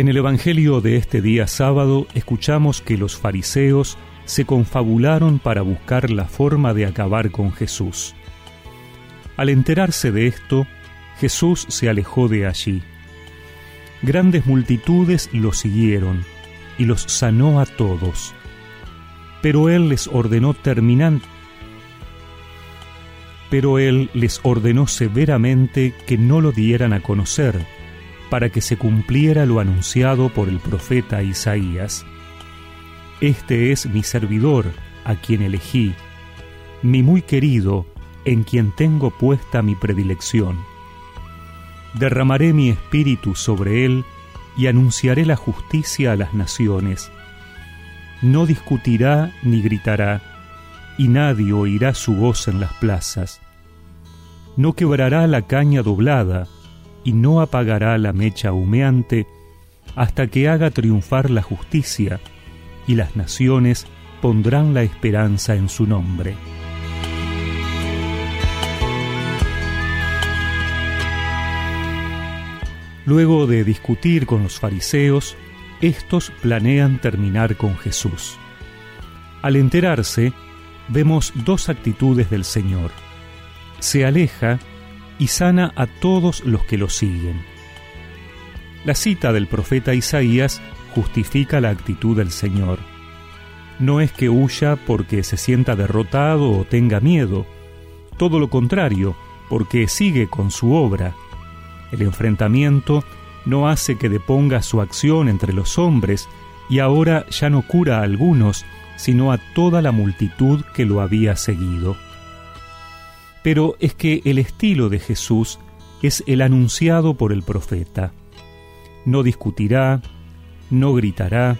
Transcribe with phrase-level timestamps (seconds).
[0.00, 6.08] En el Evangelio de este día sábado escuchamos que los fariseos se confabularon para buscar
[6.08, 8.14] la forma de acabar con Jesús.
[9.36, 10.66] Al enterarse de esto,
[11.18, 12.82] Jesús se alejó de allí.
[14.00, 16.24] Grandes multitudes lo siguieron
[16.78, 18.32] y los sanó a todos.
[19.42, 21.12] Pero él les ordenó terminar
[23.50, 27.66] pero él les ordenó severamente que no lo dieran a conocer,
[28.30, 32.06] para que se cumpliera lo anunciado por el profeta Isaías.
[33.20, 34.72] Este es mi servidor,
[35.04, 35.94] a quien elegí,
[36.82, 37.86] mi muy querido,
[38.24, 40.58] en quien tengo puesta mi predilección.
[41.94, 44.04] Derramaré mi espíritu sobre él
[44.56, 47.10] y anunciaré la justicia a las naciones.
[48.22, 50.22] No discutirá ni gritará,
[50.98, 53.40] y nadie oirá su voz en las plazas.
[54.56, 56.46] No quebrará la caña doblada,
[57.04, 59.26] y no apagará la mecha humeante,
[59.96, 62.20] hasta que haga triunfar la justicia,
[62.86, 63.86] y las naciones
[64.20, 66.34] pondrán la esperanza en su nombre.
[73.06, 75.36] Luego de discutir con los fariseos,
[75.80, 78.38] estos planean terminar con Jesús.
[79.42, 80.32] Al enterarse,
[80.88, 82.90] vemos dos actitudes del Señor.
[83.78, 84.58] Se aleja
[85.20, 87.40] y sana a todos los que lo siguen.
[88.84, 90.60] La cita del profeta Isaías
[90.92, 92.80] justifica la actitud del Señor.
[93.78, 97.46] No es que huya porque se sienta derrotado o tenga miedo,
[98.16, 99.14] todo lo contrario,
[99.48, 101.14] porque sigue con su obra
[101.92, 103.04] el enfrentamiento
[103.44, 106.28] no hace que deponga su acción entre los hombres
[106.68, 108.64] y ahora ya no cura a algunos,
[108.96, 111.96] sino a toda la multitud que lo había seguido.
[113.42, 115.58] Pero es que el estilo de Jesús
[116.02, 118.12] es el anunciado por el profeta.
[119.04, 120.02] No discutirá,
[120.70, 121.56] no gritará,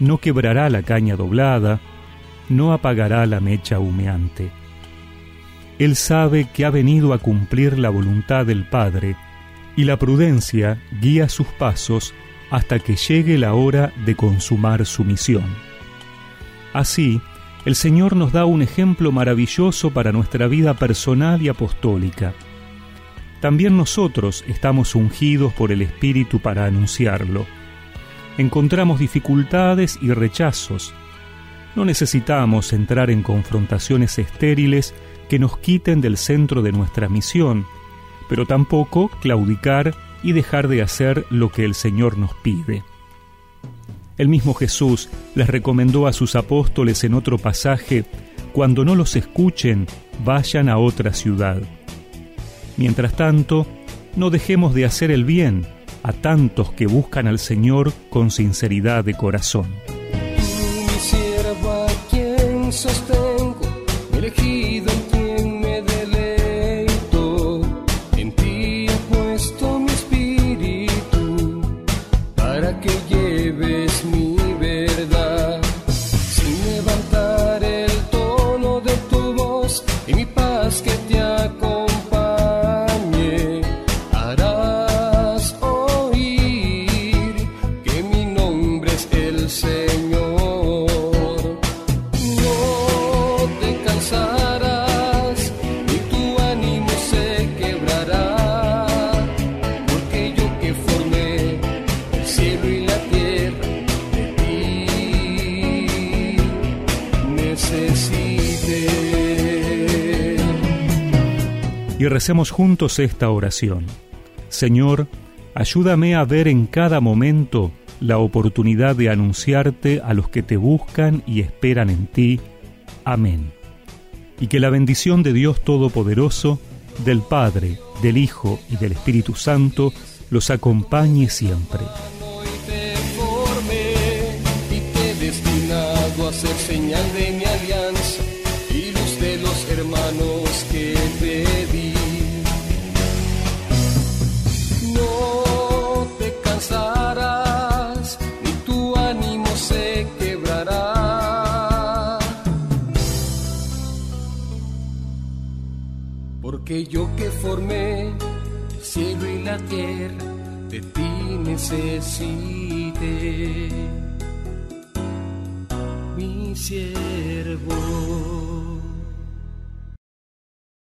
[0.00, 1.80] no quebrará la caña doblada,
[2.48, 4.50] no apagará la mecha humeante.
[5.78, 9.16] Él sabe que ha venido a cumplir la voluntad del Padre,
[9.76, 12.14] y la prudencia guía sus pasos
[12.50, 15.44] hasta que llegue la hora de consumar su misión.
[16.72, 17.20] Así,
[17.64, 22.34] el Señor nos da un ejemplo maravilloso para nuestra vida personal y apostólica.
[23.40, 27.46] También nosotros estamos ungidos por el Espíritu para anunciarlo.
[28.36, 30.94] Encontramos dificultades y rechazos.
[31.74, 34.94] No necesitamos entrar en confrontaciones estériles
[35.28, 37.66] que nos quiten del centro de nuestra misión,
[38.28, 42.82] pero tampoco claudicar y dejar de hacer lo que el Señor nos pide.
[44.16, 48.04] El mismo Jesús les recomendó a sus apóstoles en otro pasaje,
[48.52, 49.86] cuando no los escuchen,
[50.24, 51.60] vayan a otra ciudad.
[52.76, 53.66] Mientras tanto,
[54.14, 55.66] no dejemos de hacer el bien
[56.04, 59.66] a tantos que buscan al Señor con sinceridad de corazón.
[112.04, 113.86] Y recemos juntos esta oración.
[114.50, 115.08] Señor,
[115.54, 121.22] ayúdame a ver en cada momento la oportunidad de anunciarte a los que te buscan
[121.26, 122.40] y esperan en ti.
[123.06, 123.52] Amén.
[124.38, 126.60] Y que la bendición de Dios Todopoderoso,
[127.06, 129.90] del Padre, del Hijo y del Espíritu Santo
[130.28, 131.80] los acompañe siempre.
[156.64, 158.14] Porque yo que formé el
[158.80, 160.24] cielo y la tierra,
[160.70, 161.10] de ti
[161.44, 162.98] necesité,
[166.16, 168.33] mi siervo.